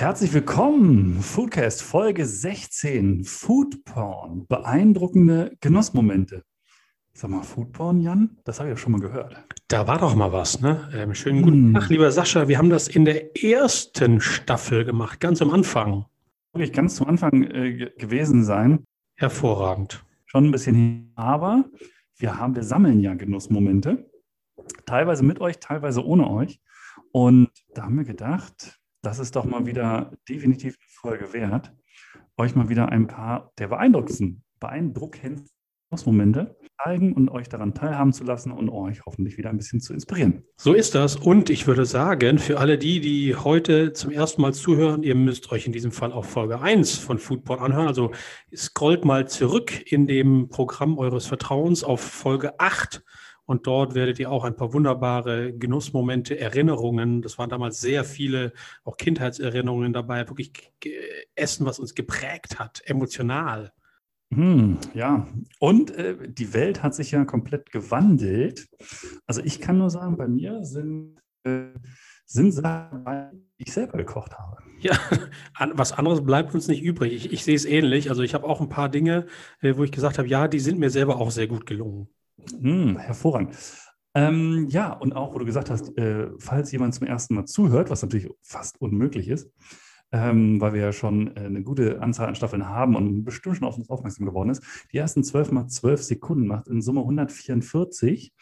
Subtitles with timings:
[0.00, 6.42] Herzlich willkommen, Foodcast Folge 16, Food Porn, beeindruckende Genussmomente.
[7.12, 8.38] Sag mal, Foodporn, Jan?
[8.44, 9.36] Das habe ich ja schon mal gehört.
[9.68, 10.88] Da war doch mal was, ne?
[10.94, 11.74] Ähm, schönen guten hm.
[11.74, 12.48] Tag, lieber Sascha.
[12.48, 16.06] Wir haben das in der ersten Staffel gemacht, ganz am Anfang.
[16.54, 18.84] Wirklich ganz zum Anfang äh, gewesen sein.
[19.16, 20.02] Hervorragend.
[20.24, 21.12] Schon ein bisschen hin.
[21.14, 21.66] Aber
[22.16, 24.10] wir haben, wir sammeln ja Genussmomente.
[24.86, 26.58] Teilweise mit euch, teilweise ohne euch.
[27.12, 31.72] Und da haben wir gedacht, das ist doch mal wieder definitiv eine Folge wert,
[32.36, 35.50] euch mal wieder ein paar der beeindruckendsten, beeindruckendsten
[36.04, 39.92] Momente zeigen und euch daran teilhaben zu lassen und euch hoffentlich wieder ein bisschen zu
[39.92, 40.44] inspirieren.
[40.56, 41.16] So ist das.
[41.16, 45.50] Und ich würde sagen, für alle die, die heute zum ersten Mal zuhören, ihr müsst
[45.50, 47.88] euch in diesem Fall auch Folge 1 von Foodboard anhören.
[47.88, 48.12] Also
[48.54, 53.02] scrollt mal zurück in dem Programm eures Vertrauens auf Folge 8
[53.50, 57.20] und dort werdet ihr auch ein paar wunderbare Genussmomente, Erinnerungen.
[57.20, 58.52] Das waren damals sehr viele,
[58.84, 60.28] auch Kindheitserinnerungen dabei.
[60.28, 60.52] Wirklich
[61.34, 63.72] Essen, was uns geprägt hat, emotional.
[64.32, 65.26] Hm, ja,
[65.58, 68.68] und äh, die Welt hat sich ja komplett gewandelt.
[69.26, 71.70] Also ich kann nur sagen, bei mir sind, äh,
[72.26, 74.58] sind Sachen, die ich selber gekocht habe.
[74.78, 74.96] Ja,
[75.74, 77.12] was anderes bleibt uns nicht übrig.
[77.12, 78.10] Ich, ich sehe es ähnlich.
[78.10, 79.26] Also ich habe auch ein paar Dinge,
[79.60, 82.08] äh, wo ich gesagt habe, ja, die sind mir selber auch sehr gut gelungen.
[82.60, 83.56] Hm, hervorragend.
[84.14, 87.90] Ähm, ja, und auch, wo du gesagt hast, äh, falls jemand zum ersten Mal zuhört,
[87.90, 89.52] was natürlich fast unmöglich ist,
[90.12, 93.68] ähm, weil wir ja schon äh, eine gute Anzahl an Staffeln haben und bestimmt schon
[93.68, 94.62] auf uns aufmerksam geworden ist.
[94.92, 98.32] Die ersten zwölf mal zwölf Sekunden macht in Summe 144,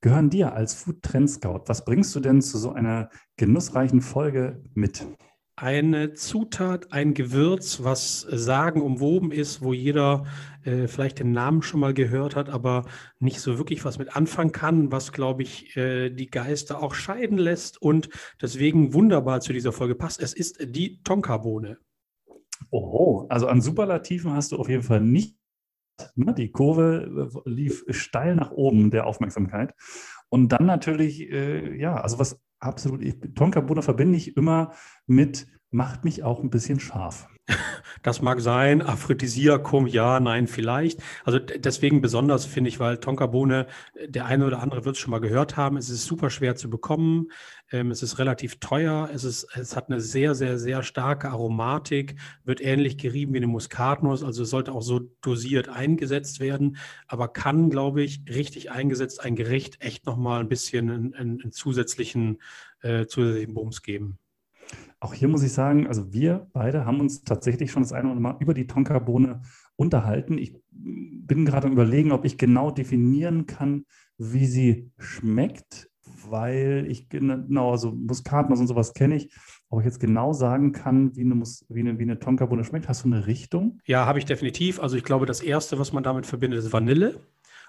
[0.00, 1.62] gehören dir als Food Trend Scout.
[1.66, 5.04] Was bringst du denn zu so einer genussreichen Folge mit?
[5.56, 10.26] Eine Zutat, ein Gewürz, was sagenumwoben ist, wo jeder
[10.64, 12.84] äh, vielleicht den Namen schon mal gehört hat, aber
[13.20, 17.38] nicht so wirklich was mit anfangen kann, was, glaube ich, äh, die Geister auch scheiden
[17.38, 20.20] lässt und deswegen wunderbar zu dieser Folge passt.
[20.20, 21.78] Es ist die Tonkabohne.
[22.70, 25.36] Oh, also an Superlativen hast du auf jeden Fall nicht.
[26.14, 26.34] Ne?
[26.34, 29.74] Die Kurve äh, lief steil nach oben der Aufmerksamkeit.
[30.28, 33.02] Und dann natürlich, äh, ja, also was absolut,
[33.34, 34.72] Tonkabohne verbinde ich immer
[35.06, 37.28] mit, macht mich auch ein bisschen scharf.
[38.02, 41.00] Das mag sein, Aphrodisiakum, ja, nein, vielleicht.
[41.24, 43.66] Also deswegen besonders finde ich, weil Tonkabohne,
[44.06, 46.70] der eine oder andere wird es schon mal gehört haben, es ist super schwer zu
[46.70, 47.32] bekommen,
[47.70, 52.16] ähm, es ist relativ teuer, es, ist, es hat eine sehr, sehr, sehr starke Aromatik,
[52.44, 56.76] wird ähnlich gerieben wie eine Muskatnuss, also sollte auch so dosiert eingesetzt werden,
[57.08, 62.40] aber kann, glaube ich, richtig eingesetzt ein Gericht echt nochmal ein bisschen einen, einen zusätzlichen,
[62.82, 64.18] äh, zusätzlichen Bums geben.
[65.00, 68.16] Auch hier muss ich sagen, also wir beide haben uns tatsächlich schon das eine oder
[68.16, 69.42] andere Mal über die Tonkabohne
[69.76, 70.38] unterhalten.
[70.38, 73.84] Ich bin gerade am Überlegen, ob ich genau definieren kann,
[74.16, 75.90] wie sie schmeckt,
[76.28, 79.34] weil ich genau, also Muskatnuss und sowas kenne ich.
[79.68, 83.04] Ob ich jetzt genau sagen kann, wie eine, wie eine, wie eine Tonkabohne schmeckt, hast
[83.04, 83.80] du eine Richtung?
[83.84, 84.80] Ja, habe ich definitiv.
[84.80, 87.20] Also ich glaube, das Erste, was man damit verbindet, ist Vanille.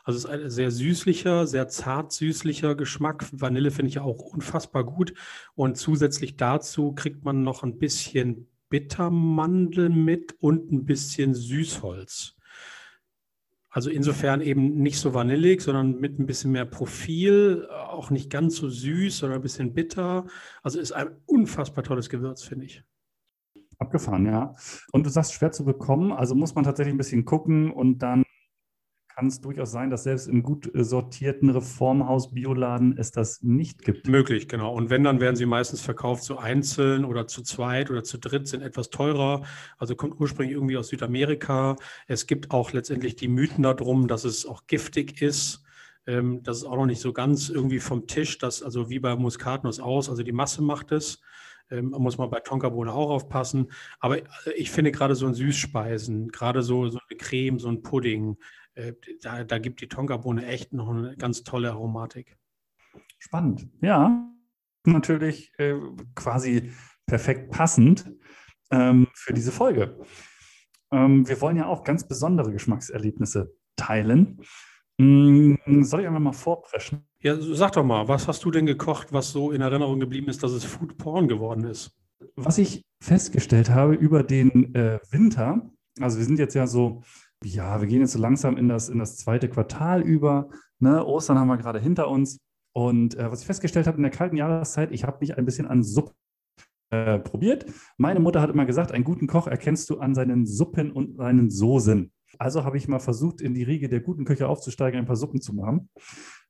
[0.07, 3.25] Also es ist ein sehr süßlicher, sehr zart süßlicher Geschmack.
[3.33, 5.13] Vanille finde ich auch unfassbar gut.
[5.53, 12.35] Und zusätzlich dazu kriegt man noch ein bisschen Bittermandel mit und ein bisschen Süßholz.
[13.69, 18.55] Also insofern eben nicht so vanillig, sondern mit ein bisschen mehr Profil, auch nicht ganz
[18.55, 20.25] so süß, sondern ein bisschen bitter.
[20.63, 22.81] Also ist ein unfassbar tolles Gewürz, finde ich.
[23.77, 24.55] Abgefahren, ja.
[24.93, 28.23] Und du sagst schwer zu bekommen, also muss man tatsächlich ein bisschen gucken und dann
[29.17, 34.07] kann es durchaus sein, dass selbst im gut äh, sortierten Reformhaus-Bioladen es das nicht gibt.
[34.07, 34.71] Möglich, genau.
[34.75, 38.47] Und wenn, dann werden sie meistens verkauft so einzeln oder zu zweit oder zu dritt,
[38.47, 39.41] sind etwas teurer.
[39.79, 41.77] Also kommt ursprünglich irgendwie aus Südamerika.
[42.05, 45.63] Es gibt auch letztendlich die Mythen darum, dass es auch giftig ist.
[46.05, 49.15] Ähm, das ist auch noch nicht so ganz irgendwie vom Tisch, das also wie bei
[49.15, 51.21] Muskatnuss aus, also die Masse macht es.
[51.71, 53.71] Ähm, muss man bei Tonkabohne auch aufpassen.
[53.99, 54.23] Aber äh,
[54.55, 58.37] ich finde gerade so ein Süßspeisen, gerade so, so eine Creme, so ein Pudding,
[59.21, 62.37] da, da gibt die Tonkabohne echt noch eine ganz tolle Aromatik.
[63.19, 63.67] Spannend.
[63.81, 64.29] Ja,
[64.85, 65.75] natürlich äh,
[66.15, 66.71] quasi
[67.05, 68.11] perfekt passend
[68.71, 69.99] ähm, für diese Folge.
[70.91, 74.41] Ähm, wir wollen ja auch ganz besondere Geschmackserlebnisse teilen.
[74.99, 77.07] Ähm, soll ich einfach mal vorpreschen?
[77.21, 80.43] Ja, sag doch mal, was hast du denn gekocht, was so in Erinnerung geblieben ist,
[80.43, 81.91] dass es Food Porn geworden ist?
[82.35, 85.69] Was ich festgestellt habe über den äh, Winter,
[85.99, 87.03] also wir sind jetzt ja so
[87.43, 90.49] Ja, wir gehen jetzt so langsam in das, in das zweite Quartal über.
[90.79, 91.05] Ne?
[91.05, 92.39] Ostern haben wir gerade hinter uns.
[92.73, 95.67] Und äh, was ich festgestellt habe in der kalten Jahreszeit, ich habe mich ein bisschen
[95.67, 96.13] an Suppe
[96.89, 97.65] äh, probiert.
[97.97, 101.49] Meine Mutter hat immer gesagt, einen guten Koch erkennst du an seinen Suppen und seinen
[101.49, 102.11] Soßen.
[102.39, 105.41] Also habe ich mal versucht, in die Riege der guten Küche aufzusteigen, ein paar Suppen
[105.41, 105.89] zu machen.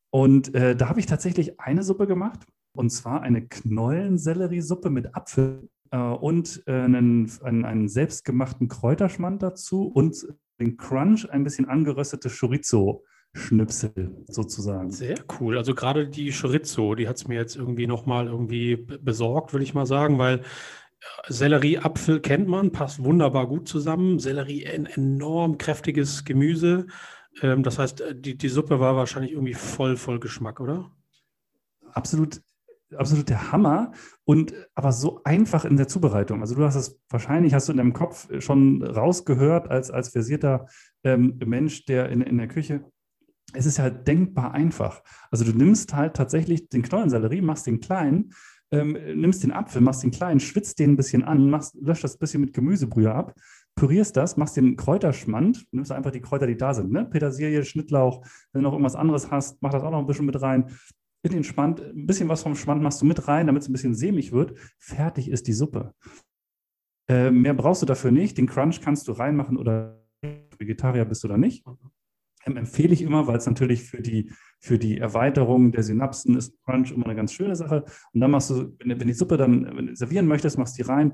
[0.10, 2.45] Und äh, da habe ich tatsächlich eine Suppe gemacht,
[2.75, 9.88] und zwar eine Knollenselleriesuppe mit Apfel äh, und äh, einen, einen, einen, selbstgemachten Kräuterschmand dazu
[9.88, 10.28] und
[10.59, 13.04] den Crunch, ein bisschen angeröstete Chorizo.
[13.33, 14.89] Schnipsel sozusagen.
[14.89, 15.57] Sehr cool.
[15.57, 19.74] Also gerade die Chorizo, die hat es mir jetzt irgendwie nochmal irgendwie besorgt, würde ich
[19.74, 20.42] mal sagen, weil
[21.27, 24.19] Sellerie, Apfel kennt man, passt wunderbar gut zusammen.
[24.19, 26.88] Sellerie, ein enorm kräftiges Gemüse.
[27.42, 30.92] Ähm, das heißt, äh, die, die Suppe war wahrscheinlich irgendwie voll, voll Geschmack, oder?
[31.92, 32.42] Absolut,
[32.95, 33.92] absolut der Hammer
[34.24, 36.42] und aber so einfach in der Zubereitung.
[36.42, 40.68] Also du hast es wahrscheinlich, hast du in deinem Kopf schon rausgehört als, als versierter
[41.04, 42.84] ähm, Mensch, der in, in der Küche
[43.54, 45.01] es ist halt denkbar einfach.
[45.31, 48.34] Also du nimmst halt tatsächlich den Knollensellerie, machst den klein,
[48.72, 52.16] ähm, nimmst den Apfel, machst den klein, schwitzt den ein bisschen an, machst, löscht das
[52.16, 53.33] ein bisschen mit Gemüsebrühe ab,
[53.75, 57.06] pürierst das, machst den Kräuterschmand, nimmst einfach die Kräuter, die da sind, ne?
[57.06, 60.42] Petersilie, Schnittlauch, wenn du noch irgendwas anderes hast, mach das auch noch ein bisschen mit
[60.42, 60.66] rein.
[61.30, 63.96] Den Schmand, ein bisschen was vom Schmand machst du mit rein, damit es ein bisschen
[63.96, 64.58] sämig wird.
[64.80, 65.94] Fertig ist die Suppe.
[67.10, 68.38] Äh, mehr brauchst du dafür nicht.
[68.38, 70.04] Den Crunch kannst du reinmachen oder
[70.58, 71.66] Vegetarier bist du da nicht.
[72.46, 76.58] Ähm, empfehle ich immer, weil es natürlich für die für die Erweiterung der Synapsen ist
[76.64, 77.86] Crunch immer eine ganz schöne Sache.
[78.14, 81.14] Und dann machst du, wenn, du die Suppe dann servieren möchtest, machst du die rein,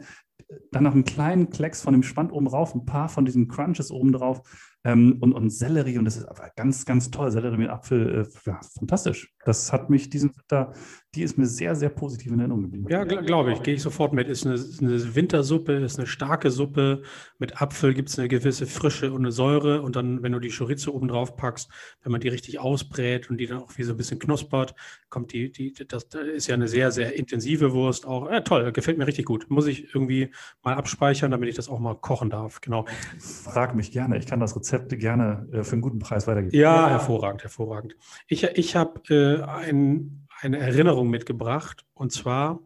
[0.71, 3.92] dann noch einen kleinen Klecks von dem Spand oben drauf, ein paar von diesen Crunches
[3.92, 4.42] oben drauf
[4.83, 5.97] ähm, und, und Sellerie.
[5.97, 7.31] Und das ist aber ganz, ganz toll.
[7.31, 9.33] Sellerie mit Apfel, äh, ja, fantastisch.
[9.45, 10.74] Das hat mich diesen Winter,
[11.15, 12.88] die ist mir sehr, sehr positiv in Erinnerung geblieben.
[12.89, 14.27] Ja, gl glaube ich, gehe ich sofort mit.
[14.27, 17.03] Ist eine, eine Wintersuppe, ist eine starke Suppe.
[17.39, 19.81] Mit Apfel gibt es eine gewisse Frische und eine Säure.
[19.81, 21.69] Und dann, wenn du die Chorizo oben drauf packst,
[22.01, 24.75] wenn man die richtig ausbrät und die dann auch wie so ein bisschen knuspert,
[25.09, 28.29] kommt die, die, das, das ist ja eine sehr, sehr intensive Wurst auch.
[28.31, 29.50] Ja, toll, gefällt mir richtig gut.
[29.50, 30.31] Muss ich irgendwie
[30.63, 32.62] mal abspeichern, damit ich das auch mal kochen darf.
[32.62, 32.86] Genau.
[33.19, 34.18] Frag mich gerne.
[34.18, 36.55] Ich kann das Rezept gerne äh, für einen guten Preis weitergeben.
[36.55, 37.95] Ja, hervorragend, hervorragend.
[38.27, 42.59] Ich, ich habe äh, ein, eine Erinnerung mitgebracht und zwar.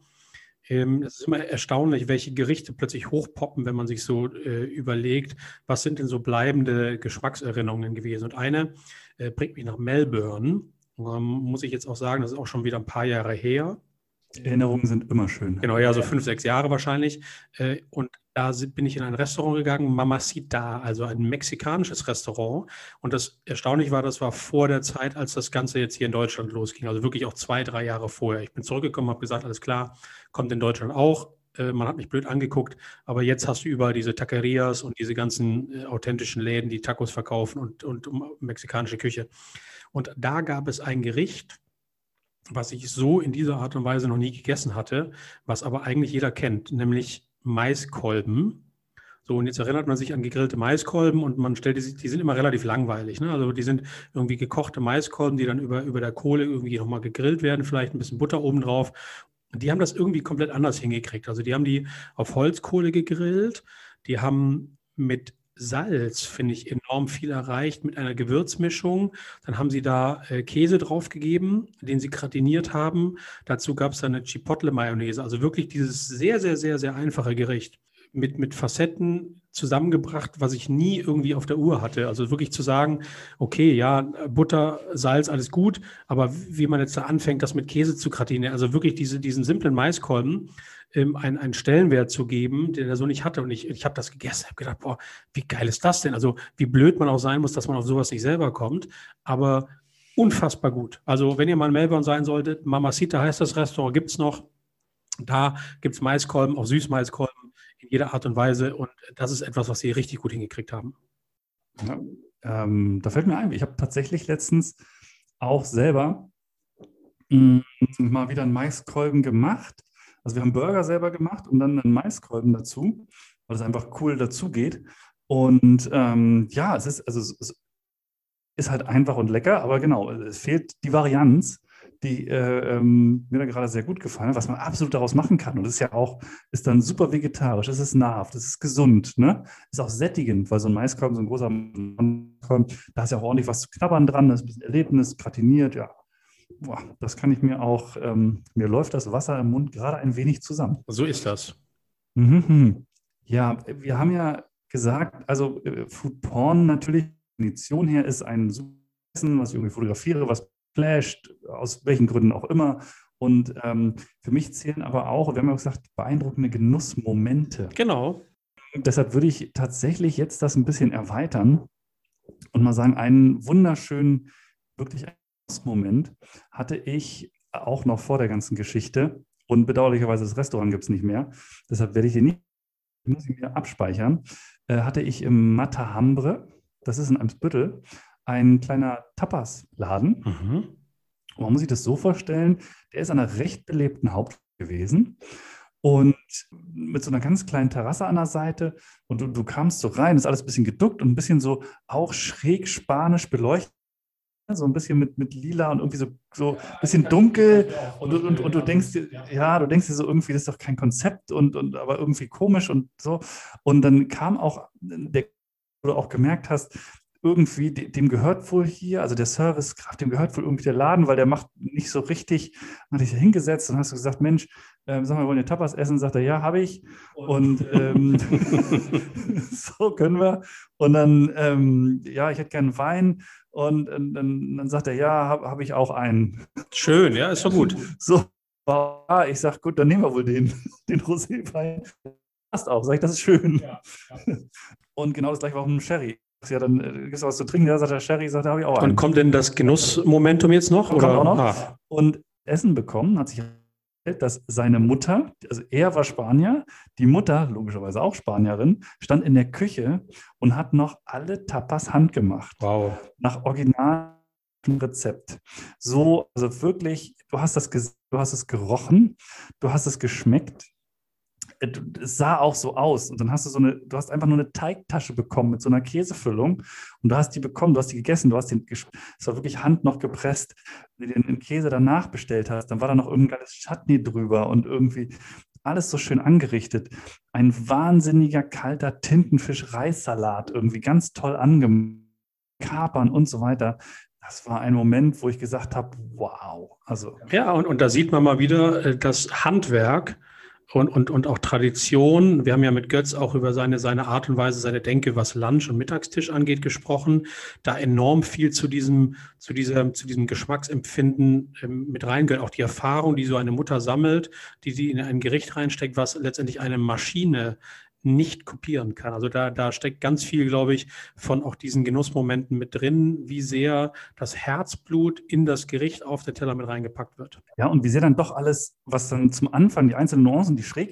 [0.69, 5.37] Ähm, es ist immer erstaunlich, welche Gerichte plötzlich hochpoppen, wenn man sich so äh, überlegt,
[5.65, 8.25] was sind denn so bleibende Geschmackserinnerungen gewesen.
[8.25, 8.73] Und eine
[9.17, 10.63] äh, bringt mich nach Melbourne.
[10.99, 13.77] Ähm, muss ich jetzt auch sagen, das ist auch schon wieder ein paar Jahre her.
[14.35, 15.59] Erinnerungen sind immer schön.
[15.61, 17.23] Genau, ja, so fünf, sechs Jahre wahrscheinlich.
[17.57, 22.69] Äh, und da bin ich in ein Restaurant gegangen, Mamacita, also ein mexikanisches Restaurant.
[23.01, 26.11] Und das erstaunlich war, das war vor der Zeit, als das Ganze jetzt hier in
[26.11, 26.87] Deutschland losging.
[26.87, 28.43] Also wirklich auch zwei, drei Jahre vorher.
[28.43, 29.97] Ich bin zurückgekommen, habe gesagt, alles klar,
[30.31, 31.31] kommt in Deutschland auch.
[31.57, 35.13] Äh, man hat mich blöd angeguckt, aber jetzt hast du überall diese Taquerias und diese
[35.13, 38.07] ganzen äh, authentischen Läden, die Tacos verkaufen und, und
[38.41, 39.29] mexikanische Küche.
[39.91, 41.59] Und da gab es ein Gericht,
[42.51, 45.11] was ich so in dieser Art und Weise noch nie gegessen hatte,
[45.45, 48.63] was aber eigentlich jeder kennt, nämlich Maiskolben.
[49.23, 52.21] So, und jetzt erinnert man sich an gegrillte Maiskolben und man stellt die, die sind
[52.21, 53.19] immer relativ langweilig.
[53.19, 53.29] Ne?
[53.29, 53.83] Also die sind
[54.13, 57.97] irgendwie gekochte Maiskolben, die dann über, über der Kohle irgendwie nochmal gegrillt werden, vielleicht ein
[57.97, 58.93] bisschen Butter oben drauf
[59.53, 61.29] die haben das irgendwie komplett anders hingekriegt.
[61.29, 63.63] Also die haben die auf Holzkohle gegrillt,
[64.07, 69.13] die haben mit Salz, finde ich, enorm viel erreicht mit einer Gewürzmischung.
[69.45, 73.17] Dann haben sie da äh, Käse draufgegeben, den sie gratiniert haben.
[73.45, 75.21] Dazu gab es dann eine Chipotle-Mayonnaise.
[75.21, 77.79] Also wirklich dieses sehr, sehr, sehr, sehr einfache Gericht
[78.13, 82.07] mit, mit Facetten zusammengebracht, was ich nie irgendwie auf der Uhr hatte.
[82.07, 83.01] Also wirklich zu sagen,
[83.39, 87.95] okay, ja, Butter, Salz, alles gut, aber wie man jetzt da anfängt, das mit Käse
[87.95, 90.51] zu gratinieren, also wirklich diese, diesen simplen Maiskolben,
[90.93, 93.41] ähm, einen, einen Stellenwert zu geben, den er so nicht hatte.
[93.41, 94.97] Und ich, ich habe das gegessen, habe gedacht, boah,
[95.33, 96.13] wie geil ist das denn?
[96.13, 98.87] Also wie blöd man auch sein muss, dass man auf sowas nicht selber kommt,
[99.23, 99.67] aber
[100.15, 101.01] unfassbar gut.
[101.05, 104.45] Also wenn ihr mal in Melbourne sein solltet, Mamacita heißt das Restaurant, gibt es noch.
[105.19, 108.75] Da gibt es Maiskolben, auch Süßmaiskolben in jeder Art und Weise.
[108.75, 110.95] Und das ist etwas, was sie richtig gut hingekriegt haben.
[111.85, 111.99] Ja,
[112.43, 114.75] ähm, da fällt mir ein, ich habe tatsächlich letztens
[115.39, 116.29] auch selber
[117.29, 119.83] mh, mm, mal wieder einen Maiskolben gemacht.
[120.27, 123.07] Also wir haben Burger selber gemacht und dann einen Maiskolben dazu,
[123.47, 124.83] weil es einfach cool dazu geht.
[125.27, 127.55] Und ähm, ja, es ist, also es
[128.57, 131.61] ist halt einfach und lecker, aber genau, es fehlt die Varianz
[132.03, 135.57] die äh, ähm, mir da gerade sehr gut gefallen, was man absolut daraus machen kann.
[135.57, 139.17] Und das ist ja auch, ist dann super vegetarisch, es ist nahrhaft, es ist gesund,
[139.17, 139.45] ne?
[139.71, 143.23] Ist auch sättigend, weil so ein Maiskolben, so ein großer Maiskolben, da ist ja auch
[143.23, 145.89] ordentlich was zu knabbern dran, das ist ein bisschen Erlebnis, gratiniert, ja.
[146.59, 150.15] Boah, das kann ich mir auch, ähm, mir läuft das Wasser im Mund gerade ein
[150.15, 150.83] wenig zusammen.
[150.87, 151.55] So ist das.
[152.15, 152.85] Mhm.
[153.23, 157.05] Ja, wir haben ja gesagt, also äh, Food Porn natürlich,
[157.37, 158.49] Definition her ist ein
[159.13, 162.79] Essen, was ich irgendwie fotografiere, was flasht, aus welchen Gründen auch immer.
[163.19, 167.69] Und ähm, für mich zählen aber auch, wir haben ja gesagt, beeindruckende Genussmomente.
[167.75, 168.21] Genau.
[168.75, 171.67] Deshalb würde ich tatsächlich jetzt das ein bisschen erweitern
[172.51, 174.31] und mal sagen, einen wunderschönen,
[174.77, 175.05] wirklich
[175.47, 176.13] Genussmoment
[176.51, 179.23] hatte ich auch noch vor der ganzen Geschichte.
[179.47, 181.31] Und bedauerlicherweise das Restaurant gibt es nicht mehr.
[181.69, 182.41] Deshalb werde ich den nicht,
[183.05, 184.23] muss ich mir abspeichern.
[184.67, 186.47] Äh, hatte ich im Matahambre,
[186.81, 187.81] das ist in Eimsbüttel,
[188.25, 190.23] ein kleiner Tapas-Laden.
[190.25, 190.77] Mhm.
[191.37, 192.57] man muss sich das so vorstellen,
[192.93, 195.17] der ist an einer recht belebten Hauptstadt gewesen
[195.79, 196.17] und
[196.73, 198.75] mit so einer ganz kleinen Terrasse an der Seite
[199.07, 201.63] und du, du kamst so rein, ist alles ein bisschen geduckt und ein bisschen so
[201.85, 203.76] auch schräg spanisch beleuchtet
[204.55, 208.39] so ein bisschen mit, mit lila und irgendwie so, so ein bisschen dunkel und, und,
[208.39, 211.31] und du denkst dir, ja, du denkst dir so irgendwie, das ist doch kein Konzept
[211.31, 213.19] und, und aber irgendwie komisch und so.
[213.63, 215.25] Und dann kam auch der,
[215.81, 216.77] wo du auch gemerkt hast,
[217.23, 221.15] irgendwie, dem gehört wohl hier, also der Servicekraft, dem gehört wohl irgendwie der Laden, weil
[221.15, 222.55] der macht nicht so richtig,
[222.91, 224.47] hat dich hingesetzt und hast du gesagt, Mensch,
[224.85, 225.99] ähm, sag mal, wollen wir Tapas essen?
[225.99, 226.83] Sagt er, ja, habe ich.
[227.15, 228.17] Und ähm,
[229.51, 230.41] so können wir.
[230.77, 233.23] Und dann, ähm, ja, ich hätte gerne Wein.
[233.57, 236.45] Und, und dann, dann, sagt er, ja, habe hab ich auch einen.
[236.71, 237.75] Schön, ja, ist doch gut.
[237.99, 238.25] So,
[239.27, 240.53] ich sage, gut, dann nehmen wir wohl den,
[240.89, 241.81] den Roséwein.
[242.51, 243.59] Passt auch, sag ich, das ist schön.
[243.59, 243.81] Ja,
[244.27, 244.37] ja.
[244.93, 247.37] Und genau das gleiche war auch mit dem Sherry ja, dann äh, gibt es was
[247.37, 247.67] zu trinken.
[247.67, 248.91] Ja, sagt der Sherry, sagt, da habe ich auch einen.
[248.91, 250.91] Und kommt denn das Genussmomentum jetzt noch?
[250.91, 251.17] Oder?
[251.17, 251.39] Auch noch.
[251.39, 251.79] Ah.
[251.87, 253.41] Und Essen bekommen, hat sich
[254.15, 256.65] dass seine Mutter, also er war Spanier,
[256.97, 260.05] die Mutter, logischerweise auch Spanierin, stand in der Küche
[260.39, 262.55] und hat noch alle Tapas handgemacht.
[262.59, 262.97] Wow.
[263.17, 264.13] Nach originalem
[264.67, 265.39] Rezept.
[265.79, 269.17] So, also wirklich, du hast das, du hast es gerochen,
[269.59, 270.65] du hast es geschmeckt
[271.59, 273.09] es sah auch so aus.
[273.09, 275.69] Und dann hast du so eine, du hast einfach nur eine Teigtasche bekommen mit so
[275.69, 276.63] einer Käsefüllung
[277.01, 278.87] und du hast die bekommen, du hast die gegessen, du hast den, es
[279.25, 280.55] war wirklich Hand noch gepresst,
[280.97, 284.49] wenn du den Käse danach bestellt hast, dann war da noch irgendein geiles Chutney drüber
[284.49, 285.15] und irgendwie
[285.63, 286.89] alles so schön angerichtet.
[287.33, 292.03] Ein wahnsinniger kalter Tintenfisch-Reissalat, irgendwie ganz toll angemacht,
[292.59, 293.77] Kapern und so weiter
[294.27, 296.77] das war ein Moment, wo ich gesagt habe, wow.
[296.85, 297.17] Also.
[297.31, 300.19] Ja, und, und da sieht man mal wieder äh, das Handwerk
[300.73, 302.45] und, und, und auch Tradition.
[302.45, 305.33] Wir haben ja mit Götz auch über seine, seine Art und Weise, seine Denke, was
[305.33, 307.27] Lunch- und Mittagstisch angeht, gesprochen.
[307.63, 312.43] Da enorm viel zu diesem, zu dieser, zu diesem Geschmacksempfinden ähm, mit reingehört.
[312.43, 314.29] Auch die Erfahrung, die so eine Mutter sammelt,
[314.65, 317.57] die sie in ein Gericht reinsteckt, was letztendlich eine Maschine
[318.03, 319.13] nicht kopieren kann.
[319.13, 323.41] Also da, da steckt ganz viel, glaube ich, von auch diesen Genussmomenten mit drin, wie
[323.41, 327.41] sehr das Herzblut in das Gericht auf der Teller mit reingepackt wird.
[327.57, 330.63] Ja, und wie sehr dann doch alles, was dann zum Anfang, die einzelnen Nuancen, die
[330.63, 330.91] schräg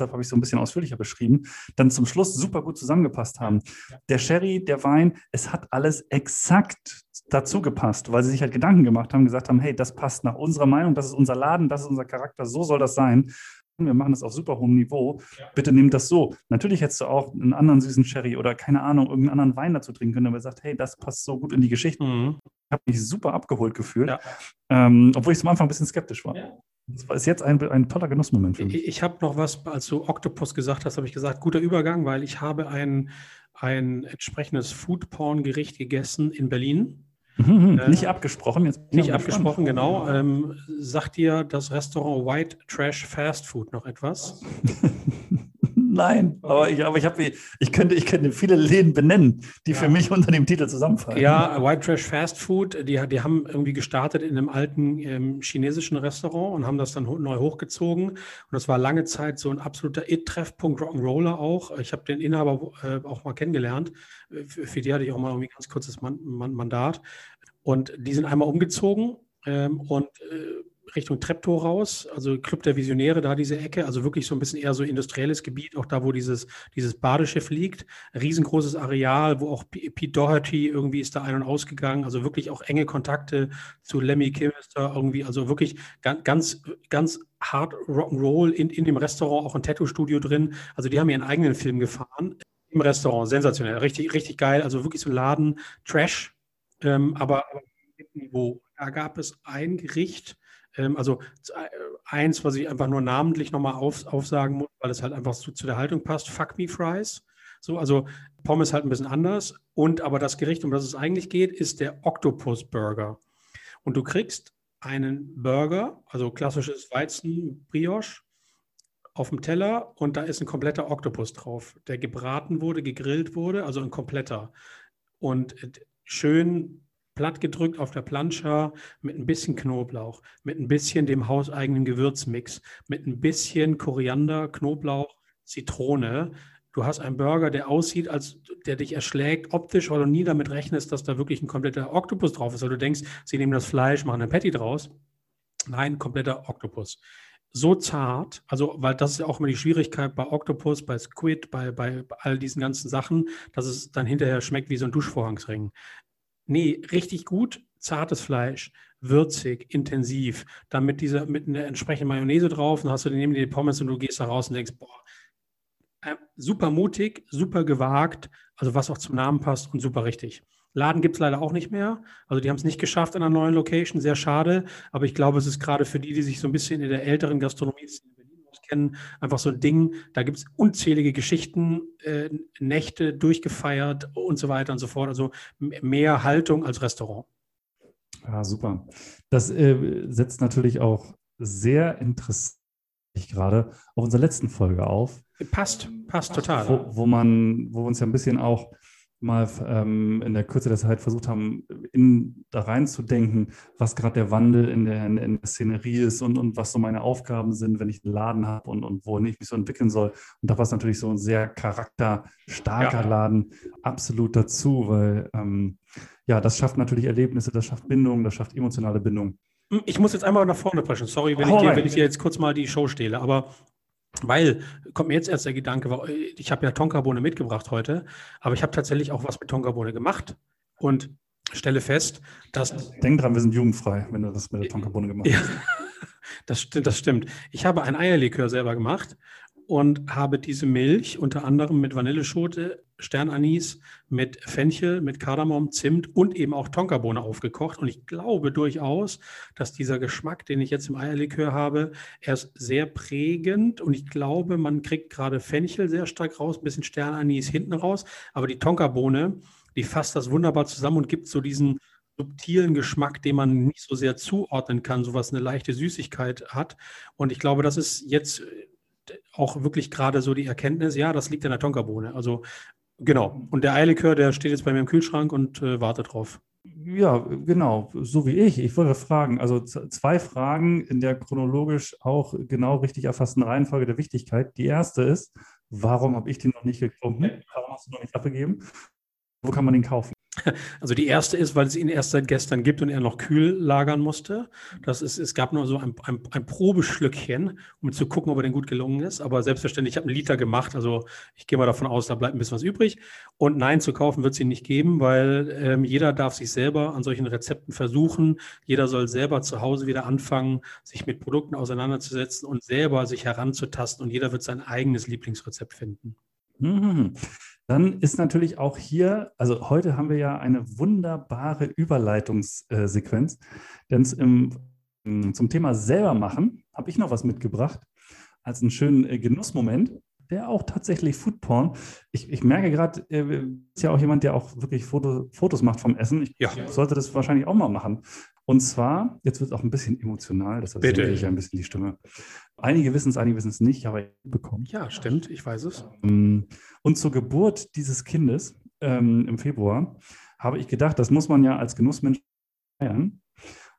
[0.00, 1.42] deshalb habe ich so ein bisschen ausführlicher beschrieben,
[1.76, 3.60] dann zum Schluss super gut zusammengepasst haben.
[4.08, 8.82] Der Sherry, der Wein, es hat alles exakt dazu gepasst, weil sie sich halt Gedanken
[8.82, 11.82] gemacht haben, gesagt haben, hey, das passt nach unserer Meinung, das ist unser Laden, das
[11.82, 13.30] ist unser Charakter, so soll das sein
[13.86, 15.20] wir machen das auf super hohem Niveau,
[15.54, 16.34] bitte nehmt das so.
[16.48, 19.92] Natürlich hättest du auch einen anderen süßen Sherry oder keine Ahnung, irgendeinen anderen Wein dazu
[19.92, 22.04] trinken können, aber er sagt, hey, das passt so gut in die Geschichte.
[22.04, 22.38] Mhm.
[22.44, 24.20] Ich habe mich super abgeholt gefühlt, ja.
[24.68, 26.36] ähm, obwohl ich zum Anfang ein bisschen skeptisch war.
[26.36, 26.52] Ja.
[26.86, 28.74] Das ist jetzt ein, ein toller Genussmoment für mich.
[28.74, 32.04] Ich, ich habe noch was, als du Octopus gesagt hast, habe ich gesagt, guter Übergang,
[32.04, 33.10] weil ich habe ein,
[33.54, 37.09] ein entsprechendes Foodporn-Gericht gegessen in Berlin.
[37.46, 38.66] Mhm, äh, nicht abgesprochen.
[38.66, 40.08] Jetzt nicht abgesprochen, genau.
[40.08, 44.42] Ähm, sagt dir das Restaurant White Trash Fast Food noch etwas?
[45.92, 49.76] Nein, aber ich, aber ich, hab, ich, könnte, ich könnte viele Läden benennen, die ja.
[49.76, 51.20] für mich unter dem Titel zusammenfallen.
[51.20, 55.96] Ja, White Trash Fast Food, die, die haben irgendwie gestartet in einem alten ähm, chinesischen
[55.96, 58.10] Restaurant und haben das dann neu hochgezogen.
[58.10, 58.18] Und
[58.52, 61.76] das war lange Zeit so ein absoluter It-Treffpunkt, Rock'n'Roller auch.
[61.80, 63.90] Ich habe den Inhaber äh, auch mal kennengelernt.
[64.46, 67.02] Für, für, die hatte ich auch mal irgendwie ganz kurzes Man Man Mandat.
[67.62, 73.20] Und die sind einmal umgezogen ähm, und äh, Richtung Treptow raus, also Club der Visionäre,
[73.20, 76.12] da diese Ecke, also wirklich so ein bisschen eher so industrielles Gebiet, auch da, wo
[76.12, 77.86] dieses, dieses Badeschiff liegt.
[78.14, 82.62] Riesengroßes Areal, wo auch Pete Doherty irgendwie ist da ein- und ausgegangen, also wirklich auch
[82.62, 83.50] enge Kontakte
[83.82, 89.46] zu Lemmy Kilmister irgendwie, also wirklich ganz, ganz, ganz hart Rock'n'Roll in, in dem Restaurant,
[89.46, 90.54] auch ein Tattoo-Studio drin.
[90.74, 92.36] Also die haben ihren eigenen Film gefahren
[92.68, 96.34] im Restaurant, sensationell, richtig, richtig geil, also wirklich so Laden, Trash,
[96.82, 97.62] ähm, aber, aber
[98.14, 98.62] Niveau.
[98.76, 100.36] Da gab es ein Gericht,
[100.76, 101.20] ähm, also
[101.54, 101.68] äh,
[102.04, 105.52] eins, was ich einfach nur namentlich nochmal auf, aufsagen muss, weil es halt einfach zu,
[105.52, 107.24] zu der Haltung passt, Fuck Me Fries.
[107.60, 108.06] So, also
[108.42, 109.54] Pommes halt ein bisschen anders.
[109.74, 113.18] Und aber das Gericht, um das es eigentlich geht, ist der Octopus Burger.
[113.84, 118.22] Und du kriegst einen Burger, also klassisches Weizen-Brioche,
[119.12, 123.64] auf dem Teller und da ist ein kompletter Oktopus drauf, der gebraten wurde, gegrillt wurde,
[123.64, 124.52] also ein kompletter.
[125.18, 125.70] Und äh,
[126.04, 131.84] schön platt gedrückt auf der Plancha mit ein bisschen Knoblauch, mit ein bisschen dem hauseigenen
[131.84, 135.14] Gewürzmix, mit ein bisschen Koriander, Knoblauch,
[135.44, 136.32] Zitrone.
[136.72, 140.50] Du hast einen Burger, der aussieht, als der dich erschlägt optisch, weil du nie damit
[140.50, 143.66] rechnest, dass da wirklich ein kompletter Oktopus drauf ist, weil du denkst, sie nehmen das
[143.66, 144.90] Fleisch, machen ein Patty draus.
[145.66, 147.00] Nein, kompletter Oktopus.
[147.52, 151.50] So zart, also, weil das ist ja auch immer die Schwierigkeit bei Oktopus, bei Squid,
[151.50, 155.72] bei, bei all diesen ganzen Sachen, dass es dann hinterher schmeckt wie so ein Duschvorhangsring.
[156.50, 162.82] Nee, richtig gut, zartes Fleisch, würzig, intensiv, dann mit dieser, mit einer entsprechenden Mayonnaise drauf,
[162.82, 165.04] dann hast du neben die Pommes und du gehst da raus und denkst, boah,
[166.02, 170.42] äh, super mutig, super gewagt, also was auch zum Namen passt und super richtig.
[170.72, 172.02] Laden gibt es leider auch nicht mehr.
[172.26, 174.64] Also die haben es nicht geschafft in einer neuen Location, sehr schade.
[174.90, 177.04] Aber ich glaube, es ist gerade für die, die sich so ein bisschen in der
[177.04, 177.88] älteren Gastronomie
[178.70, 179.94] auskennen, einfach so ein Ding.
[180.12, 185.08] Da gibt es unzählige Geschichten, äh, Nächte durchgefeiert und so weiter und so fort.
[185.08, 187.26] Also mehr Haltung als Restaurant.
[188.26, 188.86] Ja, super.
[189.30, 192.56] Das äh, setzt natürlich auch sehr interessant
[193.28, 195.22] gerade auf unserer letzten Folge auf.
[195.50, 196.68] Passt, passt total.
[196.68, 198.72] Wo, wo man, wo wir uns ja ein bisschen auch
[199.20, 204.30] mal ähm, in der Kürze der Zeit versucht haben, in, da reinzudenken, was gerade der
[204.30, 207.88] Wandel in der, in der Szenerie ist und, und was so meine Aufgaben sind, wenn
[207.88, 210.08] ich einen Laden habe und, und wo ich mich so entwickeln soll.
[210.40, 213.08] Und da war es natürlich so ein sehr charakterstarker ja.
[213.08, 215.78] Laden absolut dazu, weil ähm,
[216.26, 219.38] ja, das schafft natürlich Erlebnisse, das schafft Bindung, das schafft emotionale Bindung.
[219.86, 221.06] Ich muss jetzt einmal nach vorne preschen.
[221.06, 223.20] Sorry, wenn, oh, ich, dir, wenn ich dir jetzt kurz mal die Show stehle.
[223.20, 223.54] Aber
[224.28, 224.62] weil,
[224.94, 225.90] kommt mir jetzt erst der Gedanke,
[226.36, 228.04] ich habe ja Tonkabohne mitgebracht heute,
[228.40, 230.36] aber ich habe tatsächlich auch was mit Tonkabohne gemacht
[230.78, 231.10] und
[231.52, 232.20] stelle fest,
[232.52, 232.90] dass.
[233.00, 235.48] Denk dran, wir sind jugendfrei, wenn du das mit der Tonkabohne gemacht hast.
[235.48, 235.62] Ja,
[236.46, 237.26] das, das stimmt.
[237.50, 239.16] Ich habe ein Eierlikör selber gemacht
[239.66, 246.36] und habe diese Milch unter anderem mit Vanilleschote, Sternanis, mit Fenchel, mit Kardamom, Zimt und
[246.36, 247.78] eben auch Tonkabohne aufgekocht.
[247.78, 249.18] Und ich glaube durchaus,
[249.54, 253.80] dass dieser Geschmack, den ich jetzt im Eierlikör habe, er ist sehr prägend.
[253.80, 258.04] Und ich glaube, man kriegt gerade Fenchel sehr stark raus, ein bisschen Sternanis hinten raus.
[258.32, 259.40] Aber die Tonkabohne,
[259.76, 261.78] die fasst das wunderbar zusammen und gibt so diesen
[262.18, 266.76] subtilen Geschmack, den man nicht so sehr zuordnen kann, so was eine leichte Süßigkeit hat.
[267.16, 268.42] Und ich glaube, das ist jetzt
[269.32, 272.14] auch wirklich gerade so die Erkenntnis, ja, das liegt in der Tonkabohne.
[272.14, 272.42] Also
[273.00, 273.46] genau.
[273.50, 276.40] Und der Eierlikör, der steht jetzt bei mir im Kühlschrank und äh, wartet drauf.
[276.62, 278.58] Ja, genau, so wie ich.
[278.58, 283.96] Ich wollte fragen, also zwei Fragen in der chronologisch auch genau richtig erfassten Reihenfolge der
[283.96, 284.56] Wichtigkeit.
[284.58, 285.34] Die erste ist,
[285.70, 287.42] warum habe ich den noch nicht getrunken?
[287.54, 288.62] Warum hast du noch nicht abgegeben?
[289.42, 290.12] Wo kann man den kaufen?
[290.80, 293.50] Also die erste ist, weil es ihn erst seit gestern gibt und er noch kühl
[293.50, 294.48] lagern musste.
[294.82, 298.42] Das ist, es gab nur so ein, ein, ein Probeschlückchen, um zu gucken, ob er
[298.42, 299.20] denn gut gelungen ist.
[299.20, 300.74] Aber selbstverständlich, ich habe einen Liter gemacht.
[300.74, 302.98] Also ich gehe mal davon aus, da bleibt ein bisschen was übrig.
[303.36, 306.94] Und nein, zu kaufen wird es ihn nicht geben, weil ähm, jeder darf sich selber
[306.94, 308.40] an solchen Rezepten versuchen.
[308.64, 314.04] Jeder soll selber zu Hause wieder anfangen, sich mit Produkten auseinanderzusetzen und selber sich heranzutasten.
[314.04, 316.16] Und jeder wird sein eigenes Lieblingsrezept finden.
[316.58, 317.14] Mhm.
[317.70, 323.38] Dann ist natürlich auch hier, also heute haben wir ja eine wunderbare Überleitungssequenz,
[323.88, 327.78] denn zum Thema selber machen habe ich noch was mitgebracht
[328.42, 329.92] als einen schönen äh, Genussmoment,
[330.30, 331.72] der auch tatsächlich Foodporn.
[332.12, 335.80] Ich, ich merke gerade, äh, ist ja auch jemand, der auch wirklich Foto, Fotos macht
[335.80, 336.22] vom Essen.
[336.22, 336.50] Ich ja.
[336.68, 338.02] sollte das wahrscheinlich auch mal machen.
[338.44, 341.02] Und zwar, jetzt wird es auch ein bisschen emotional, deshalb Bitte.
[341.02, 341.98] ich ja ein bisschen die Stimme.
[342.56, 344.64] Einige wissen es, einige wissen es nicht, aber ich bekommen.
[344.66, 345.84] Ja, stimmt, ich weiß es.
[346.02, 346.48] Ähm,
[346.82, 349.96] und zur Geburt dieses Kindes ähm, im Februar
[350.38, 352.20] habe ich gedacht, das muss man ja als Genussmensch
[352.78, 353.20] feiern.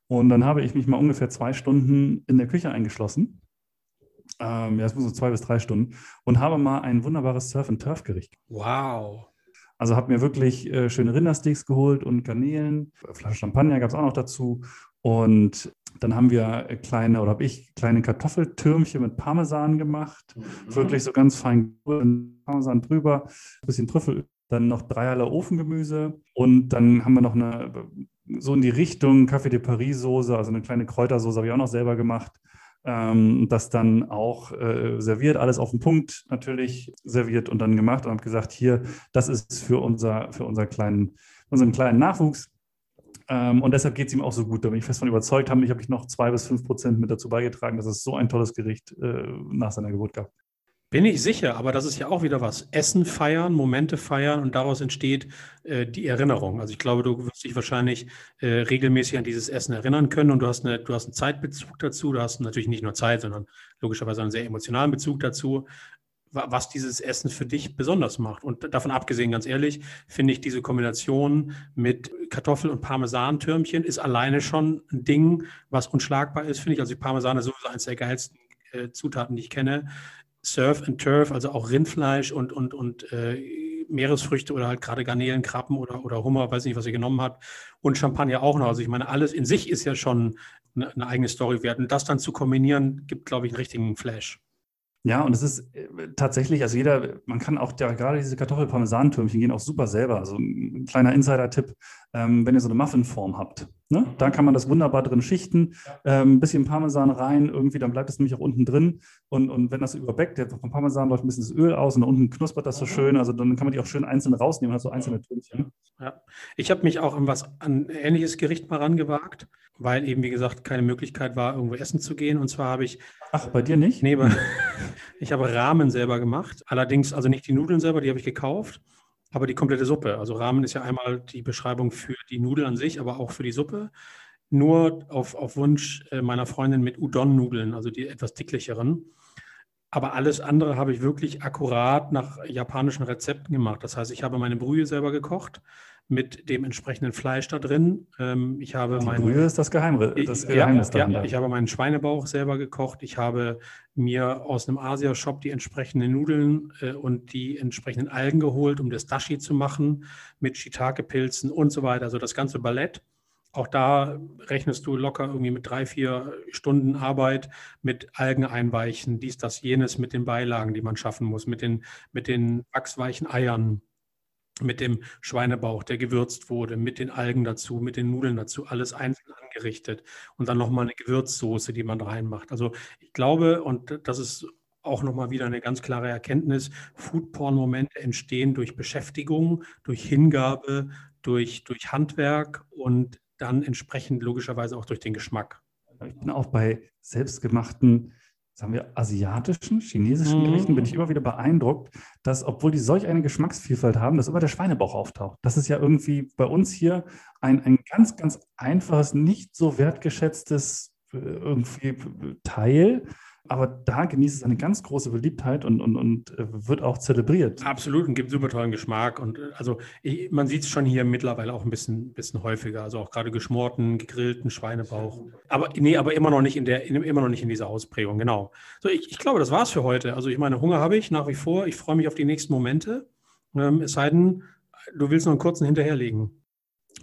[0.07, 3.41] Und dann habe ich mich mal ungefähr zwei Stunden in der Küche eingeschlossen.
[4.41, 5.95] Ähm, ja, es muss so zwei bis drei Stunden.
[6.23, 8.37] Und habe mal ein wunderbares Surf-and-Turf-Gericht.
[8.49, 9.27] Wow.
[9.77, 12.91] Also habe mir wirklich äh, schöne Rindersteaks geholt und Garnelen.
[13.13, 14.61] Flasche Champagner gab es auch noch dazu.
[15.01, 20.35] Und dann haben wir kleine, oder habe ich kleine Kartoffeltürmchen mit Parmesan gemacht.
[20.35, 20.75] Mhm.
[20.75, 21.79] Wirklich so ganz fein
[22.45, 26.19] Parmesan drüber, ein bisschen Trüffel, dann noch dreierlei Ofengemüse.
[26.33, 27.87] Und dann haben wir noch eine,
[28.39, 31.57] so in die Richtung Café de Paris Soße, also eine kleine Kräutersoße habe ich auch
[31.57, 32.31] noch selber gemacht
[32.83, 38.05] ähm, das dann auch äh, serviert, alles auf den Punkt natürlich serviert und dann gemacht
[38.05, 41.15] und habe gesagt, hier, das ist für, unser, für unser kleinen,
[41.49, 42.49] unseren kleinen Nachwuchs.
[43.29, 44.65] Ähm, und deshalb geht es ihm auch so gut.
[44.65, 46.99] Da bin ich fest von überzeugt, habe ich, habe ich noch zwei bis fünf Prozent
[46.99, 50.31] mit dazu beigetragen, dass es so ein tolles Gericht äh, nach seiner Geburt gab.
[50.93, 52.67] Bin ich sicher, aber das ist ja auch wieder was.
[52.71, 55.29] Essen feiern, Momente feiern und daraus entsteht
[55.63, 56.59] äh, die Erinnerung.
[56.59, 58.07] Also ich glaube, du wirst dich wahrscheinlich
[58.39, 61.79] äh, regelmäßig an dieses Essen erinnern können und du hast, eine, du hast einen Zeitbezug
[61.79, 62.11] dazu.
[62.11, 63.47] Du hast natürlich nicht nur Zeit, sondern
[63.79, 65.65] logischerweise einen sehr emotionalen Bezug dazu,
[66.33, 68.43] was dieses Essen für dich besonders macht.
[68.43, 74.41] Und davon abgesehen, ganz ehrlich, finde ich diese Kombination mit Kartoffel- und Parmesantürmchen ist alleine
[74.41, 76.79] schon ein Ding, was unschlagbar ist, finde ich.
[76.81, 78.37] Also die Parmesan ist sowieso eines der geilsten
[78.71, 79.87] äh, Zutaten, die ich kenne.
[80.43, 85.41] Surf and Turf, also auch Rindfleisch und, und, und äh, Meeresfrüchte oder halt gerade Garnelen,
[85.41, 87.43] Krabben oder, oder Hummer, weiß nicht, was ihr genommen habt.
[87.81, 88.67] Und Champagner auch noch.
[88.67, 90.37] Also ich meine, alles in sich ist ja schon
[90.75, 91.79] eine, eine eigene Story wert.
[91.79, 94.39] Und das dann zu kombinieren, gibt, glaube ich, einen richtigen Flash.
[95.03, 99.39] Ja, und es ist äh, tatsächlich, also jeder, man kann auch ja, gerade diese Kartoffel-Parmesan-Türmchen
[99.39, 100.19] gehen auch super selber.
[100.19, 101.73] Also ein kleiner Insider-Tipp,
[102.13, 104.05] ähm, wenn ihr so eine Muffinform habt, ne?
[104.17, 108.09] da kann man das wunderbar drin schichten, ein ähm, bisschen Parmesan rein, irgendwie, dann bleibt
[108.09, 109.01] es nämlich auch unten drin.
[109.29, 112.03] Und, und wenn das überbeckt, der vom Parmesan läuft ein bisschen das Öl aus und
[112.03, 113.15] unten knuspert das so schön.
[113.15, 115.71] Also dann kann man die auch schön einzeln rausnehmen, hat so einzelne Türmchen.
[115.99, 116.21] Ja,
[116.57, 119.47] ich habe mich auch an was an ein ähnliches Gericht mal rangewagt,
[119.77, 122.37] weil eben, wie gesagt, keine Möglichkeit war, irgendwo essen zu gehen.
[122.37, 122.99] Und zwar habe ich.
[123.31, 124.03] Ach, bei dir nicht?
[124.03, 124.17] Nee,
[125.19, 126.63] ich habe Rahmen selber gemacht.
[126.67, 128.81] Allerdings, also nicht die Nudeln selber, die habe ich gekauft,
[129.31, 130.17] aber die komplette Suppe.
[130.17, 133.43] Also Rahmen ist ja einmal die Beschreibung für die Nudeln an sich, aber auch für
[133.43, 133.91] die Suppe.
[134.49, 139.05] Nur auf, auf Wunsch äh, meiner Freundin mit Udon-Nudeln, also die etwas dicklicheren.
[139.89, 143.83] Aber alles andere habe ich wirklich akkurat nach japanischen Rezepten gemacht.
[143.83, 145.61] Das heißt, ich habe meine Brühe selber gekocht
[146.07, 148.07] mit dem entsprechenden Fleisch da drin.
[148.19, 151.07] Ähm, ich habe Die mein, Brühe ist das, Geheimre das Geheimnis ja.
[151.07, 153.01] Ja, ich habe meinen Schweinebauch selber gekocht.
[153.01, 153.59] Ich habe
[153.95, 159.05] mir aus einem Asia-Shop die entsprechenden Nudeln äh, und die entsprechenden Algen geholt, um das
[159.05, 160.05] Dashi zu machen
[160.41, 162.03] mit Shiitake-Pilzen und so weiter.
[162.03, 163.01] Also das ganze Ballett.
[163.53, 167.49] Auch da rechnest du locker irgendwie mit drei, vier Stunden Arbeit
[167.81, 171.83] mit Algen einweichen, dies, das, jenes, mit den Beilagen, die man schaffen muss, mit den,
[172.13, 173.81] mit den wachsweichen Eiern,
[174.61, 178.93] mit dem Schweinebauch, der gewürzt wurde, mit den Algen dazu, mit den Nudeln dazu, alles
[178.93, 180.03] einzeln angerichtet
[180.37, 182.51] und dann nochmal eine Gewürzsoße, die man reinmacht.
[182.51, 184.47] Also ich glaube, und das ist
[184.81, 190.89] auch nochmal wieder eine ganz klare Erkenntnis, Foodporn-Momente entstehen durch Beschäftigung, durch Hingabe,
[191.21, 195.61] durch, durch Handwerk und dann entsprechend logischerweise auch durch den Geschmack.
[196.05, 198.13] Ich bin auch bei selbstgemachten
[198.61, 200.45] sagen wir, asiatischen, chinesischen mhm.
[200.45, 204.39] Gerichten bin ich immer wieder beeindruckt, dass, obwohl die solch eine Geschmacksvielfalt haben, dass immer
[204.39, 205.39] der Schweinebauch auftaucht.
[205.41, 207.03] Das ist ja irgendwie bei uns hier
[207.41, 211.97] ein, ein ganz, ganz einfaches, nicht so wertgeschätztes äh, irgendwie
[212.43, 213.07] Teil,
[213.47, 217.65] aber da genießt es eine ganz große Beliebtheit und, und, und äh, wird auch zelebriert.
[217.65, 219.19] Absolut und gibt super tollen Geschmack.
[219.19, 222.83] Und äh, also ich, man sieht es schon hier mittlerweile auch ein bisschen, bisschen häufiger.
[222.83, 225.25] Also auch gerade geschmorten, gegrillten Schweinebauch.
[225.49, 228.51] Aber nee, aber immer noch nicht in der, immer noch nicht in dieser Ausprägung, genau.
[228.79, 230.15] So, ich, ich glaube, das war's für heute.
[230.15, 231.65] Also ich meine, Hunger habe ich nach wie vor.
[231.67, 233.09] Ich freue mich auf die nächsten Momente.
[233.55, 234.43] Ähm, es sei denn,
[234.95, 236.40] du willst noch einen kurzen hinterherlegen.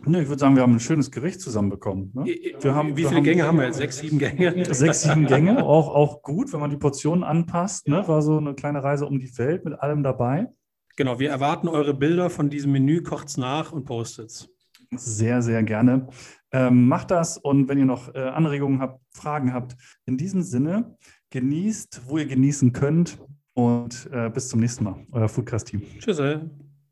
[0.05, 2.13] Ne, ich würde sagen, wir haben ein schönes Gericht zusammenbekommen.
[2.15, 2.25] Ne?
[2.25, 3.79] Wir haben, Wie viele haben, Gänge haben wir jetzt?
[3.79, 4.65] Sechs, sieben Gänge?
[4.75, 7.89] Sechs, sieben Gänge, auch, auch gut, wenn man die Portionen anpasst.
[7.89, 8.07] Ne?
[8.07, 10.49] War so eine kleine Reise um die Welt mit allem dabei.
[10.97, 14.49] Genau, wir erwarten eure Bilder von diesem Menü, kocht's nach und postet's.
[14.91, 16.09] Sehr, sehr gerne.
[16.51, 20.97] Ähm, macht das und wenn ihr noch äh, Anregungen habt, Fragen habt, in diesem Sinne,
[21.31, 23.19] genießt, wo ihr genießen könnt
[23.55, 25.07] und äh, bis zum nächsten Mal.
[25.13, 25.83] Euer Foodcast-Team.
[25.99, 26.21] Tschüss.